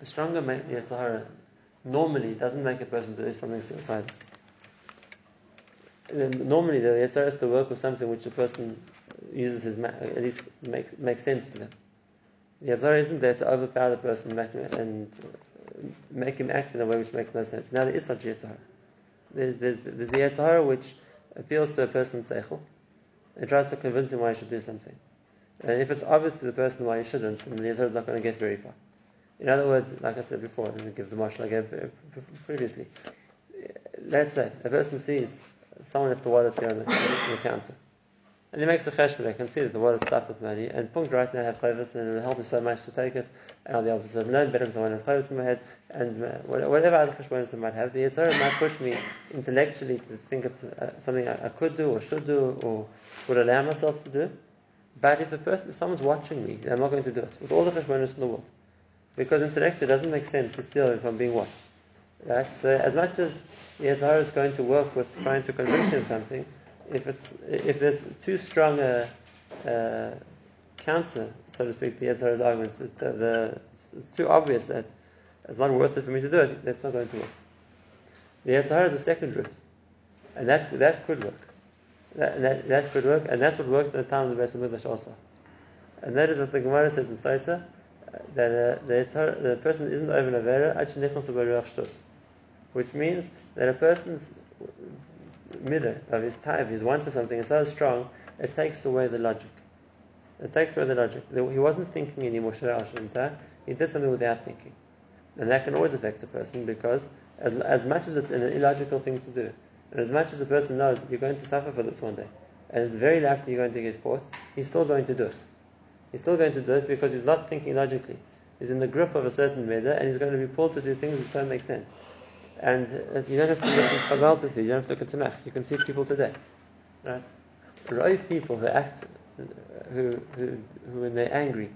A 0.00 0.04
stronger 0.04 0.42
Yitzhar 0.42 1.26
normally 1.84 2.34
doesn't 2.34 2.64
make 2.64 2.80
a 2.80 2.84
person 2.84 3.14
do 3.14 3.32
something 3.32 3.62
suicidal. 3.62 4.06
Normally, 6.12 6.80
the 6.80 6.88
Yitzhar 6.88 7.28
is 7.28 7.36
to 7.36 7.46
work 7.46 7.70
with 7.70 7.78
something 7.78 8.08
which 8.08 8.26
a 8.26 8.30
person 8.30 8.82
uses 9.32 9.62
his, 9.62 9.78
at 9.78 10.20
least 10.20 10.42
makes, 10.62 10.98
makes 10.98 11.22
sense 11.22 11.52
to 11.52 11.58
them. 11.60 11.70
The 12.60 12.72
Yitzhar 12.72 12.98
isn't 12.98 13.20
there 13.20 13.34
to 13.34 13.48
overpower 13.48 13.90
the 13.90 13.96
person 13.96 14.36
and 14.38 15.08
make 16.10 16.36
him 16.36 16.50
act 16.50 16.74
in 16.74 16.80
a 16.80 16.86
way 16.86 16.98
which 16.98 17.12
makes 17.12 17.32
no 17.34 17.44
sense. 17.44 17.70
Now 17.70 17.84
there 17.84 17.94
is 17.94 18.04
such 18.04 18.24
Yitzhar. 18.24 18.56
There's, 19.32 19.56
there's, 19.56 19.78
the 19.80 20.18
Yitzhar 20.18 20.66
which 20.66 20.94
appeals 21.36 21.76
to 21.76 21.84
a 21.84 21.86
person's 21.86 22.28
seichel 22.28 22.60
and 23.36 23.48
tries 23.48 23.70
to 23.70 23.76
convince 23.76 24.12
him 24.12 24.18
why 24.18 24.32
he 24.32 24.38
should 24.38 24.50
do 24.50 24.60
something. 24.60 24.96
And 25.62 25.80
if 25.80 25.90
it's 25.90 26.02
obvious 26.02 26.38
to 26.40 26.46
the 26.46 26.52
person 26.52 26.86
why 26.86 26.98
he 26.98 27.04
shouldn't, 27.04 27.44
then 27.44 27.56
the 27.56 27.62
Yitzhar 27.62 27.86
is 27.86 27.92
not 27.92 28.06
going 28.06 28.20
to 28.20 28.22
get 28.22 28.38
very 28.38 28.56
far. 28.56 28.72
In 29.38 29.48
other 29.48 29.66
words, 29.66 29.92
like 30.00 30.18
I 30.18 30.22
said 30.22 30.40
before, 30.40 30.66
let 30.66 30.84
me 30.84 30.92
give 30.94 31.10
the 31.10 31.16
marshal 31.16 31.44
I 31.44 31.48
gave 31.48 31.90
previously. 32.46 32.86
Let's 34.04 34.34
say 34.34 34.50
a 34.64 34.68
person 34.68 34.98
sees 34.98 35.40
someone 35.82 36.10
left 36.10 36.22
the 36.22 36.30
wallet 36.30 36.58
here 36.58 36.68
on 36.68 36.78
the, 36.78 36.84
on 36.84 37.30
the 37.30 37.38
counter. 37.42 37.74
And 38.52 38.60
he 38.60 38.66
makes 38.66 38.86
a 38.86 38.90
cheshbon. 38.90 39.26
I 39.26 39.32
can 39.32 39.48
see 39.48 39.62
that 39.62 39.72
the 39.72 39.80
wallet's 39.80 40.06
stuffed 40.06 40.28
with 40.28 40.42
money. 40.42 40.66
And 40.66 40.92
punkt 40.92 41.10
right 41.10 41.32
now 41.32 41.40
I 41.40 41.44
have 41.44 41.58
chayvus, 41.58 41.94
and 41.94 42.06
it 42.06 42.14
will 42.14 42.20
help 42.20 42.38
me 42.38 42.44
so 42.44 42.60
much 42.60 42.84
to 42.84 42.90
take 42.90 43.16
it. 43.16 43.26
And 43.64 43.74
I'll 43.74 43.82
be 43.82 43.88
able 43.88 44.00
to 44.00 44.08
serve 44.08 44.28
learn 44.28 44.52
better 44.52 44.66
because 44.66 44.76
I 44.76 44.80
won't 44.80 45.06
have 45.06 45.30
in 45.30 45.36
my 45.38 45.44
head. 45.44 45.60
And 45.88 46.22
uh, 46.22 46.28
whatever 46.44 46.96
other 46.96 47.12
cheshbonis 47.12 47.54
I 47.54 47.56
might 47.56 47.72
have, 47.72 47.94
the 47.94 48.00
Yitzhara 48.00 48.38
might 48.38 48.52
push 48.52 48.78
me 48.78 48.96
intellectually 49.32 49.98
to 49.98 50.16
think 50.18 50.44
it's 50.44 50.64
uh, 50.64 50.92
something 51.00 51.26
I, 51.26 51.46
I 51.46 51.48
could 51.48 51.76
do 51.76 51.92
or 51.92 52.00
should 52.02 52.26
do 52.26 52.58
or 52.62 52.86
would 53.26 53.38
allow 53.38 53.62
myself 53.62 54.04
to 54.04 54.10
do. 54.10 54.30
But 55.00 55.20
if 55.20 55.32
a 55.32 55.38
person, 55.38 55.70
if 55.70 55.74
someone's 55.74 56.02
watching 56.02 56.46
me, 56.46 56.58
I'm 56.70 56.78
not 56.78 56.90
going 56.90 57.04
to 57.04 57.12
do 57.12 57.20
it 57.20 57.38
with 57.40 57.52
all 57.52 57.64
the 57.64 57.70
cheshbonis 57.70 58.14
in 58.14 58.20
the 58.20 58.26
world. 58.26 58.48
Because 59.16 59.42
intellectually 59.42 59.86
it 59.86 59.94
doesn't 59.94 60.10
make 60.10 60.24
sense 60.24 60.54
to 60.54 60.62
steal 60.62 60.88
if 60.88 61.04
I'm 61.04 61.16
being 61.16 61.34
watched. 61.34 61.62
Right? 62.24 62.46
So 62.46 62.76
as 62.76 62.94
much 62.94 63.18
as 63.18 63.42
the 63.78 63.86
Yitzhara 63.86 64.20
is 64.20 64.30
going 64.30 64.52
to 64.54 64.62
work 64.62 64.94
with 64.94 65.08
trying 65.22 65.42
to 65.42 65.52
convince 65.52 65.90
you 65.92 65.98
of 65.98 66.04
something, 66.04 66.44
if 66.90 67.06
it's 67.06 67.34
if 67.48 67.80
there's 67.80 68.04
too 68.22 68.38
strong 68.38 68.78
a, 68.78 69.08
a 69.66 70.14
counter, 70.76 71.32
so 71.50 71.64
to 71.64 71.72
speak, 71.72 71.98
the 71.98 72.06
Yitzhara's 72.06 72.40
arguments, 72.40 72.80
it's, 72.80 72.92
the, 72.94 73.12
the, 73.12 73.60
it's, 73.74 73.88
it's, 73.96 74.10
too 74.10 74.28
obvious 74.28 74.66
that 74.66 74.84
it's 75.48 75.58
not 75.58 75.70
worth 75.72 75.96
it 75.96 76.04
for 76.04 76.10
me 76.10 76.20
to 76.20 76.30
do 76.30 76.40
it, 76.40 76.64
that's 76.64 76.84
not 76.84 76.92
going 76.92 77.08
to 77.08 77.16
work. 77.16 77.28
The 78.44 78.52
Yitzhara 78.52 78.88
is 78.88 78.94
a 78.94 78.98
second 78.98 79.36
route, 79.36 79.56
and 80.36 80.48
that 80.48 80.78
that 80.78 81.06
could 81.06 81.24
work. 81.24 81.51
That, 82.16 82.42
that, 82.42 82.68
that 82.68 82.92
could 82.92 83.04
work, 83.04 83.26
and 83.28 83.40
that's 83.40 83.58
what 83.58 83.68
worked 83.68 83.94
at 83.94 84.04
the 84.04 84.10
time 84.10 84.30
of 84.30 84.36
the 84.36 84.42
Beis 84.42 84.54
Hamikdash 84.54 84.84
also. 84.84 85.14
And 86.02 86.16
that 86.16 86.28
is 86.28 86.38
what 86.38 86.52
the 86.52 86.60
Gemara 86.60 86.90
says 86.90 87.08
in 87.08 87.16
Sotah, 87.16 87.62
that 88.34 88.80
uh, 88.82 88.86
the, 88.86 89.38
the 89.40 89.58
person 89.62 89.90
isn't 89.90 90.10
over 90.10 90.28
an 90.28 90.34
Avera, 90.34 90.76
actually 90.76 91.08
shtus 91.08 91.98
which 92.72 92.94
means 92.94 93.28
that 93.54 93.68
a 93.68 93.72
person's 93.74 94.30
midah 95.64 96.00
of 96.10 96.22
his 96.22 96.36
type, 96.36 96.68
his 96.68 96.82
want 96.82 97.02
for 97.02 97.10
something 97.10 97.38
is 97.38 97.48
so 97.48 97.64
strong, 97.64 98.08
it 98.38 98.54
takes 98.56 98.84
away 98.84 99.08
the 99.08 99.18
logic. 99.18 99.50
It 100.42 100.52
takes 100.52 100.76
away 100.76 100.86
the 100.86 100.94
logic. 100.94 101.22
He 101.32 101.40
wasn't 101.40 101.92
thinking 101.92 102.26
anymore, 102.26 102.52
he 102.52 103.74
did 103.74 103.90
something 103.90 104.10
without 104.10 104.44
thinking. 104.44 104.72
And 105.38 105.50
that 105.50 105.64
can 105.64 105.74
always 105.74 105.94
affect 105.94 106.22
a 106.22 106.26
person 106.26 106.64
because 106.64 107.08
as, 107.38 107.54
as 107.60 107.84
much 107.84 108.06
as 108.08 108.16
it's 108.16 108.30
an 108.30 108.42
illogical 108.42 109.00
thing 109.00 109.20
to 109.20 109.30
do, 109.30 109.52
and 109.92 110.00
as 110.00 110.10
much 110.10 110.32
as 110.32 110.40
a 110.40 110.46
person 110.46 110.78
knows 110.78 110.98
you're 111.10 111.20
going 111.20 111.36
to 111.36 111.46
suffer 111.46 111.70
for 111.70 111.82
this 111.82 112.00
one 112.00 112.16
day, 112.16 112.26
and 112.70 112.82
it's 112.82 112.94
very 112.94 113.20
likely 113.20 113.52
you're 113.52 113.62
going 113.62 113.74
to 113.74 113.82
get 113.82 114.02
caught, 114.02 114.22
he's 114.56 114.66
still 114.66 114.86
going 114.86 115.04
to 115.04 115.14
do 115.14 115.24
it. 115.26 115.36
He's 116.10 116.22
still 116.22 116.36
going 116.36 116.52
to 116.52 116.62
do 116.62 116.74
it 116.74 116.88
because 116.88 117.12
he's 117.12 117.24
not 117.24 117.48
thinking 117.48 117.74
logically. 117.76 118.18
He's 118.58 118.70
in 118.70 118.80
the 118.80 118.86
grip 118.86 119.14
of 119.14 119.26
a 119.26 119.30
certain 119.30 119.66
midah, 119.66 119.98
and 119.98 120.08
he's 120.08 120.18
going 120.18 120.32
to 120.32 120.38
be 120.38 120.46
pulled 120.46 120.72
to 120.74 120.80
do 120.80 120.94
things 120.94 121.18
which 121.18 121.32
don't 121.32 121.48
make 121.48 121.62
sense. 121.62 121.86
And 122.60 122.86
uh, 122.86 123.22
you 123.28 123.36
don't 123.36 123.48
have 123.48 123.60
to 123.60 123.66
look 123.66 123.84
at 123.84 123.90
Chazal 124.08 124.40
to 124.40 124.48
see, 124.48 124.62
you 124.62 124.68
don't 124.68 124.76
have 124.78 124.86
to 124.86 124.92
look 124.92 125.02
at 125.02 125.08
Tanakh. 125.08 125.34
You 125.44 125.52
can 125.52 125.64
see 125.64 125.76
people 125.76 126.04
today. 126.04 126.32
Right? 127.04 127.24
Right 127.90 128.28
people 128.28 128.56
who 128.56 128.68
act, 128.68 129.04
who, 129.92 130.20
who, 130.36 130.58
who 130.92 131.00
when 131.00 131.14
they're 131.14 131.34
angry, 131.34 131.70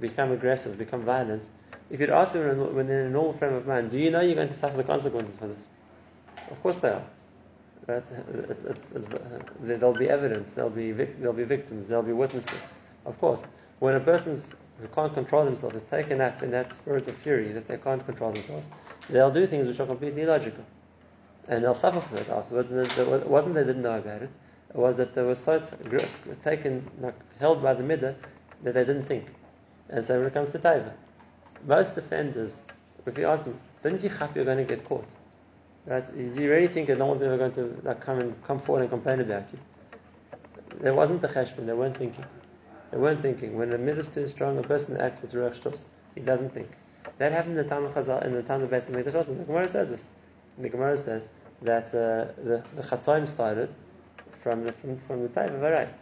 become 0.00 0.32
aggressive, 0.32 0.76
become 0.76 1.04
violent. 1.04 1.48
If 1.90 2.00
you'd 2.00 2.10
ask 2.10 2.32
them 2.32 2.74
when 2.74 2.86
they're 2.86 3.02
in 3.02 3.06
a 3.06 3.10
normal 3.10 3.34
frame 3.34 3.54
of 3.54 3.66
mind, 3.66 3.90
do 3.90 3.98
you 3.98 4.10
know 4.10 4.20
you're 4.20 4.34
going 4.34 4.48
to 4.48 4.54
suffer 4.54 4.76
the 4.76 4.84
consequences 4.84 5.36
for 5.36 5.46
this? 5.46 5.68
Of 6.50 6.60
course 6.62 6.76
they 6.78 6.88
are. 6.88 7.04
Right? 7.92 8.02
It's, 8.48 8.64
it's, 8.64 8.92
it's, 8.92 9.08
uh, 9.08 9.42
there'll 9.60 9.92
be 9.92 10.08
evidence, 10.08 10.52
there'll 10.52 10.70
be, 10.70 10.92
there'll 10.92 11.34
be 11.34 11.44
victims, 11.44 11.86
there'll 11.86 12.02
be 12.02 12.12
witnesses. 12.12 12.68
Of 13.04 13.18
course. 13.20 13.42
When 13.80 13.94
a 13.96 14.00
person 14.00 14.40
who 14.80 14.88
can't 14.88 15.12
control 15.12 15.44
themselves 15.44 15.76
is 15.76 15.82
taken 15.82 16.20
up 16.20 16.42
in 16.42 16.50
that 16.52 16.72
spirit 16.72 17.08
of 17.08 17.16
fury 17.16 17.52
that 17.52 17.66
they 17.66 17.76
can't 17.76 18.04
control 18.04 18.32
themselves, 18.32 18.68
they'll 19.10 19.30
do 19.30 19.46
things 19.46 19.66
which 19.66 19.80
are 19.80 19.86
completely 19.86 20.22
illogical. 20.22 20.64
And 21.48 21.64
they'll 21.64 21.74
suffer 21.74 22.00
for 22.00 22.16
it 22.16 22.28
afterwards. 22.28 22.70
And 22.70 22.80
it 22.80 23.26
wasn't 23.26 23.54
they 23.54 23.64
didn't 23.64 23.82
know 23.82 23.98
about 23.98 24.22
it, 24.22 24.30
it 24.70 24.76
was 24.76 24.96
that 24.96 25.14
they 25.14 25.22
were 25.22 25.34
so 25.34 25.60
t- 25.60 26.36
taken, 26.42 26.88
like, 27.00 27.14
held 27.38 27.62
by 27.62 27.74
the 27.74 27.82
midah 27.82 28.14
that 28.62 28.74
they 28.74 28.84
didn't 28.84 29.04
think. 29.04 29.26
And 29.90 30.04
so 30.04 30.18
when 30.18 30.28
it 30.28 30.32
comes 30.32 30.52
to 30.52 30.58
taiva, 30.58 30.92
most 31.66 31.98
offenders, 31.98 32.62
if 33.04 33.18
you 33.18 33.26
ask 33.26 33.44
them, 33.44 33.58
didn't 33.82 34.02
you 34.02 34.08
chap 34.08 34.34
you're 34.34 34.44
going 34.44 34.58
to 34.58 34.64
get 34.64 34.84
caught? 34.84 35.04
Right? 35.86 36.06
Do 36.06 36.42
you 36.42 36.50
really 36.50 36.68
think 36.68 36.86
that 36.88 36.98
no 36.98 37.06
one's 37.06 37.22
ever 37.22 37.36
going 37.36 37.52
to 37.52 37.76
like, 37.82 38.00
come 38.00 38.20
and 38.20 38.44
come 38.44 38.60
forward 38.60 38.82
and 38.82 38.90
complain 38.90 39.20
about 39.20 39.52
you? 39.52 39.58
There 40.80 40.94
wasn't 40.94 41.22
the 41.22 41.28
cheshbon, 41.28 41.66
they 41.66 41.72
weren't 41.72 41.96
thinking. 41.96 42.24
They 42.92 42.98
weren't 42.98 43.20
thinking. 43.20 43.56
When 43.56 43.70
the 43.70 43.78
midah 43.78 43.98
is 43.98 44.08
too 44.08 44.28
strong, 44.28 44.58
a 44.58 44.62
person 44.62 44.96
acts 44.98 45.20
with 45.22 45.32
ruach 45.32 45.58
shtos. 45.60 45.82
He 46.14 46.20
doesn't 46.20 46.50
think. 46.50 46.68
That 47.18 47.32
happened 47.32 47.58
in 47.58 47.64
the 47.64 47.68
time 47.68 47.84
of 47.84 47.94
Chazal, 47.94 48.24
in 48.24 48.32
the 48.32 48.42
time 48.42 48.62
of 48.62 48.70
Beis 48.70 48.88
Hamikdash. 48.88 49.26
The 49.26 49.44
Gemara 49.44 49.68
says 49.68 49.90
this. 49.90 50.06
The 50.58 50.68
Gemara 50.68 50.96
says 50.96 51.28
that 51.62 51.86
uh, 51.88 52.32
the 52.42 52.62
the 52.76 52.82
Chatoim 52.82 53.26
started 53.26 53.74
from 54.42 54.64
the 54.64 54.72
from, 54.72 54.98
from 54.98 55.22
the 55.22 55.28
time 55.28 55.54
of 55.54 55.62
Arais. 55.62 55.98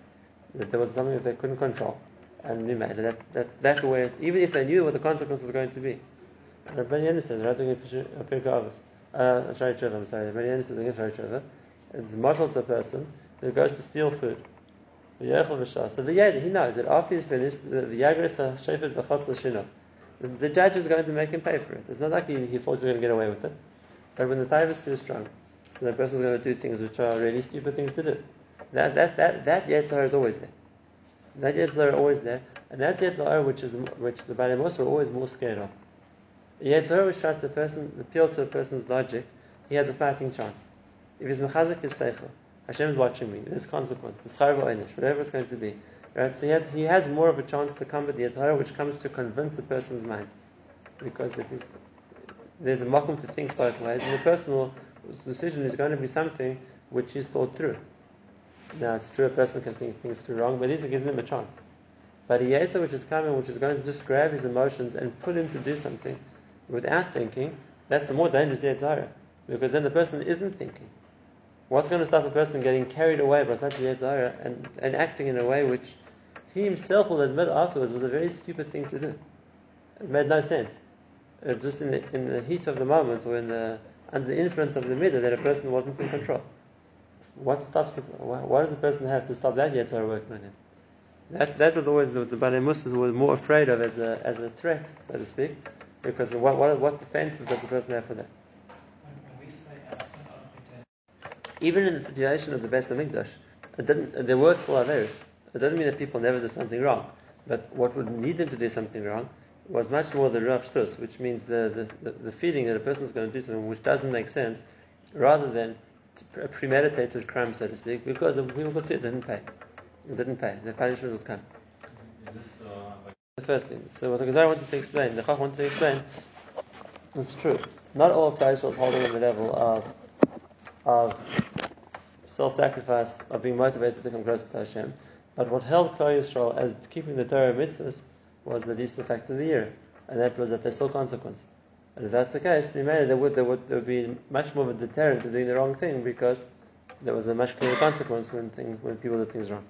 That 0.56 0.70
there 0.70 0.80
was 0.80 0.90
something 0.90 1.14
that 1.14 1.24
they 1.24 1.34
couldn't 1.34 1.58
control, 1.58 1.98
and 2.44 2.66
we 2.66 2.74
made 2.74 2.96
that 2.96 3.62
that 3.62 3.84
where 3.84 4.10
even 4.20 4.42
if 4.42 4.52
they 4.52 4.64
knew 4.64 4.84
what 4.84 4.92
the 4.92 4.98
consequence 4.98 5.42
was 5.42 5.52
going 5.52 5.70
to 5.70 5.80
be. 5.80 5.98
Rabbi 6.74 7.00
Yenis 7.00 7.24
says, 7.24 7.42
"Right 7.42 7.56
doing 7.56 7.70
a 7.70 8.70
Pirkei 9.14 9.44
Avos." 9.44 9.50
Uh, 9.50 9.54
sorry. 9.54 9.94
I'm 9.94 10.04
sorry. 10.04 10.32
Yenis 10.32 10.64
says, 10.64 10.76
"Doing 10.76 10.88
a 10.88 10.92
Trevor." 10.92 11.42
It's 11.92 12.12
marshal 12.12 12.48
to 12.48 12.60
a 12.60 12.62
person 12.62 13.06
who 13.40 13.50
goes 13.50 13.72
to 13.72 13.82
steal 13.82 14.10
food. 14.10 14.36
So 15.20 15.26
the 15.26 16.12
Yad, 16.12 16.42
he 16.42 16.48
knows 16.48 16.76
that 16.76 16.86
after 16.86 17.14
he's 17.14 17.24
finished, 17.24 17.68
the 17.68 17.80
Shino. 17.82 19.64
The 20.18 20.48
judge 20.48 20.76
is 20.76 20.88
going 20.88 21.04
to 21.04 21.12
make 21.12 21.28
him 21.28 21.42
pay 21.42 21.58
for 21.58 21.74
it. 21.74 21.84
It's 21.90 22.00
not 22.00 22.10
like 22.10 22.26
he, 22.26 22.46
he 22.46 22.58
thought 22.58 22.78
he 22.78 22.86
was 22.86 22.92
going 22.92 22.94
to 22.94 23.00
get 23.00 23.10
away 23.10 23.28
with 23.28 23.44
it. 23.44 23.52
But 24.16 24.28
when 24.30 24.38
the 24.38 24.46
time 24.46 24.70
is 24.70 24.78
too 24.78 24.96
strong, 24.96 25.28
so 25.78 25.86
the 25.86 25.92
person 25.92 26.16
is 26.16 26.22
going 26.22 26.38
to 26.38 26.44
do 26.44 26.54
things 26.54 26.80
which 26.80 26.98
are 27.00 27.18
really 27.18 27.42
stupid 27.42 27.76
things 27.76 27.94
to 27.94 28.02
do. 28.02 28.22
That 28.72 28.94
that 28.94 29.16
that 29.16 29.44
that 29.44 29.66
Yetzirah 29.66 30.04
is 30.04 30.14
always 30.14 30.36
there. 30.36 30.48
That 31.36 31.54
Yetzirah 31.54 31.88
is 31.88 31.94
always 31.94 32.22
there, 32.22 32.40
and 32.70 32.80
that's 32.80 33.00
Yetzirah 33.00 33.44
which 33.44 33.62
is 33.62 33.72
which 33.72 34.24
the 34.24 34.34
Mussar 34.34 34.80
are 34.80 34.88
always 34.88 35.10
more 35.10 35.28
scared 35.28 35.58
of. 35.58 35.70
Yetzirah 36.62 37.06
which 37.06 37.18
tries 37.18 37.40
to 37.40 37.48
person 37.48 37.92
appeal 37.98 38.28
to 38.28 38.42
a 38.42 38.46
person's 38.46 38.88
logic, 38.88 39.26
he 39.68 39.76
has 39.76 39.88
a 39.88 39.94
fighting 39.94 40.30
chance. 40.30 40.60
If 41.18 41.26
he's 41.26 41.38
mechazik 41.38 41.80
his 41.80 41.94
seichel, 41.94 42.28
Hashem 42.66 42.90
is 42.90 42.96
watching 42.96 43.32
me. 43.32 43.40
There's 43.46 43.66
consequence. 43.66 44.20
The 44.20 44.28
schar 44.28 44.56
whatever 44.56 45.20
it's 45.20 45.30
going 45.30 45.46
to 45.46 45.56
be. 45.56 45.74
Right? 46.14 46.34
So 46.36 46.46
he 46.46 46.52
has, 46.52 46.68
he 46.70 46.82
has 46.82 47.08
more 47.08 47.28
of 47.28 47.38
a 47.38 47.42
chance 47.42 47.72
to 47.74 47.84
combat 47.84 48.16
the 48.16 48.24
Yitzhara, 48.24 48.58
which 48.58 48.74
comes 48.74 48.96
to 48.96 49.08
convince 49.08 49.58
a 49.58 49.62
person's 49.62 50.04
mind. 50.04 50.28
Because 50.98 51.38
if 51.38 51.46
there's 52.60 52.82
a 52.82 52.86
makom 52.86 53.18
to 53.20 53.26
think 53.26 53.56
both 53.56 53.80
ways, 53.80 54.02
and 54.02 54.12
the 54.12 54.22
personal 54.22 54.72
decision 55.24 55.62
is 55.62 55.74
going 55.74 55.92
to 55.92 55.96
be 55.96 56.06
something 56.06 56.58
which 56.90 57.16
is 57.16 57.26
thought 57.26 57.56
through. 57.56 57.76
Now, 58.78 58.96
it's 58.96 59.08
true 59.10 59.26
a 59.26 59.30
person 59.30 59.62
can 59.62 59.74
think 59.74 60.00
things 60.02 60.20
through 60.20 60.36
wrong, 60.36 60.58
but 60.58 60.68
this 60.68 60.84
gives 60.84 61.04
him 61.04 61.18
a 61.18 61.22
chance. 61.22 61.54
But 62.28 62.42
a 62.42 62.44
Yetzer 62.44 62.80
which 62.80 62.92
is 62.92 63.02
coming, 63.04 63.36
which 63.36 63.48
is 63.48 63.58
going 63.58 63.76
to 63.76 63.82
just 63.82 64.04
grab 64.04 64.32
his 64.32 64.44
emotions 64.44 64.94
and 64.94 65.18
put 65.22 65.36
him 65.36 65.50
to 65.50 65.58
do 65.58 65.74
something 65.74 66.18
without 66.70 67.12
thinking, 67.12 67.56
that's 67.88 68.08
a 68.10 68.14
more 68.14 68.28
dangerous 68.28 68.60
Yetzirah. 68.60 69.08
Because 69.48 69.72
then 69.72 69.82
the 69.82 69.90
person 69.90 70.22
isn't 70.22 70.58
thinking. 70.58 70.88
What's 71.68 71.88
going 71.88 72.00
to 72.00 72.06
stop 72.06 72.24
a 72.24 72.30
person 72.30 72.62
getting 72.62 72.86
carried 72.86 73.20
away 73.20 73.44
by 73.44 73.56
such 73.56 73.74
a 73.74 73.82
Yetzirah 73.82 74.44
and, 74.44 74.68
and 74.78 74.96
acting 74.96 75.26
in 75.26 75.38
a 75.38 75.44
way 75.44 75.64
which 75.64 75.94
he 76.54 76.62
himself 76.62 77.10
will 77.10 77.20
admit 77.20 77.48
afterwards 77.48 77.92
was 77.92 78.02
a 78.02 78.08
very 78.08 78.30
stupid 78.30 78.70
thing 78.70 78.86
to 78.86 78.98
do? 78.98 79.18
It 80.00 80.08
made 80.08 80.28
no 80.28 80.40
sense. 80.40 80.80
It 81.42 81.60
just 81.60 81.82
in 81.82 81.90
the, 81.90 82.14
in 82.14 82.28
the 82.28 82.42
heat 82.42 82.66
of 82.66 82.78
the 82.78 82.84
moment 82.84 83.26
or 83.26 83.36
in 83.36 83.48
the, 83.48 83.78
under 84.12 84.28
the 84.28 84.38
influence 84.38 84.76
of 84.76 84.88
the 84.88 84.94
midah 84.94 85.20
that 85.22 85.32
a 85.32 85.38
person 85.38 85.70
wasn't 85.70 85.98
in 86.00 86.08
control. 86.08 86.42
What 87.36 87.62
stops 87.62 87.94
the, 87.94 88.02
what 88.02 88.62
does 88.62 88.70
the 88.70 88.76
person 88.76 89.06
have 89.06 89.26
to 89.28 89.34
stop 89.34 89.56
that 89.56 89.72
Yetzirah 89.72 90.06
working 90.06 90.32
on 90.32 90.40
him? 90.40 90.52
That, 91.30 91.58
that 91.58 91.76
was 91.76 91.86
always 91.86 92.12
the, 92.12 92.24
the 92.24 92.36
Baalei 92.36 92.60
Mussars 92.60 92.92
were 92.92 93.12
more 93.12 93.34
afraid 93.34 93.68
of 93.68 93.80
as 93.80 93.98
a, 93.98 94.20
as 94.24 94.38
a 94.40 94.50
threat, 94.50 94.92
so 95.06 95.16
to 95.16 95.24
speak, 95.24 95.56
because 96.02 96.30
what, 96.30 96.56
what, 96.56 96.78
what 96.80 96.98
defenses 96.98 97.46
does 97.46 97.60
the 97.60 97.68
person 97.68 97.92
have 97.92 98.04
for 98.06 98.14
that? 98.14 98.26
even 101.60 101.86
in 101.86 101.94
the 101.94 102.00
situation 102.00 102.54
of 102.54 102.62
the 102.62 102.68
Beis 102.68 102.90
Hamikdash, 102.90 103.28
it 103.78 103.86
didn't, 103.86 104.26
there 104.26 104.38
were 104.38 104.54
still 104.54 104.76
Averis. 104.76 105.22
It 105.54 105.58
doesn't 105.58 105.76
mean 105.76 105.86
that 105.86 105.98
people 105.98 106.20
never 106.20 106.40
did 106.40 106.52
something 106.52 106.80
wrong. 106.80 107.10
But 107.46 107.74
what 107.74 107.96
would 107.96 108.10
need 108.10 108.38
them 108.38 108.48
to 108.48 108.56
do 108.56 108.68
something 108.68 109.02
wrong 109.02 109.28
was 109.68 109.90
much 109.90 110.14
more 110.14 110.30
the 110.30 110.40
Ruach 110.40 110.66
Shtus, 110.70 110.98
which 110.98 111.18
means 111.18 111.44
the, 111.44 111.88
the, 112.02 112.10
the, 112.10 112.32
feeling 112.32 112.66
that 112.66 112.76
a 112.76 112.80
person 112.80 113.04
is 113.04 113.12
going 113.12 113.30
to 113.30 113.32
do 113.32 113.40
something 113.40 113.68
which 113.68 113.82
doesn't 113.82 114.10
make 114.10 114.28
sense, 114.28 114.62
rather 115.14 115.50
than 115.50 115.76
a 116.40 116.48
premeditated 116.48 117.26
crime, 117.26 117.54
so 117.54 117.68
to 117.68 117.76
speak, 117.76 118.04
because 118.04 118.36
people 118.36 118.72
could 118.72 118.86
see 118.86 118.94
it 118.94 119.02
didn't 119.02 119.26
pay. 119.26 119.40
It 120.08 120.16
didn't 120.16 120.36
pay. 120.36 120.58
The 120.64 120.72
punishment 120.72 121.12
was 121.12 121.22
come. 121.22 121.40
Is 122.28 122.34
this 122.34 122.52
the, 122.52 122.68
like, 123.06 123.14
the 123.50 123.58
first 123.58 123.68
thing. 123.68 123.88
So 123.98 124.10
what 124.10 124.20
the 124.20 124.26
Gemara 124.26 124.48
wanted 124.48 124.68
to 124.68 124.78
explain, 124.78 125.16
the 125.16 125.22
Chach 125.22 125.38
wanted 125.38 125.56
to 125.56 125.66
explain, 125.66 126.02
it's 127.14 127.34
true. 127.34 127.58
Not 127.94 128.12
all 128.12 128.28
of 128.28 128.38
Klal 128.38 128.52
is 128.52 128.76
holding 128.76 129.04
on 129.04 129.12
the 129.12 129.20
level 129.20 129.54
of 129.54 129.94
of 130.86 131.14
self-sacrifice, 132.26 133.20
of 133.30 133.42
being 133.42 133.56
motivated 133.56 134.02
to 134.02 134.10
come 134.10 134.24
closer 134.24 134.48
to 134.48 134.58
Hashem. 134.58 134.94
But 135.36 135.48
what 135.50 135.62
held 135.62 135.96
Klal 135.96 136.56
as 136.56 136.74
keeping 136.90 137.16
the 137.16 137.24
Torah 137.24 137.52
mitzvahs 137.52 138.00
was 138.44 138.62
the 138.62 138.74
least 138.74 138.98
effect 138.98 139.28
of 139.30 139.36
the 139.36 139.44
year, 139.44 139.72
and 140.08 140.20
that 140.20 140.38
was 140.38 140.50
that 140.50 140.62
they 140.62 140.70
saw 140.70 140.88
consequence. 140.88 141.46
And 141.96 142.06
if 142.06 142.12
that's 142.12 142.32
the 142.32 142.40
case, 142.40 142.72
there 142.72 143.16
would, 143.16 143.34
there 143.34 143.44
would 143.44 143.68
there 143.68 143.78
would 143.78 143.86
be 143.86 144.16
much 144.30 144.54
more 144.54 144.70
of 144.70 144.80
a 144.80 144.86
deterrent 144.86 145.22
to 145.24 145.30
doing 145.30 145.48
the 145.48 145.56
wrong 145.56 145.74
thing 145.74 146.04
because 146.04 146.44
there 147.02 147.14
was 147.14 147.26
a 147.26 147.34
much 147.34 147.56
clearer 147.56 147.76
consequence 147.76 148.32
when 148.32 148.50
things 148.50 148.82
when 148.82 148.96
people 148.96 149.18
did 149.18 149.32
things 149.32 149.50
wrong. 149.50 149.64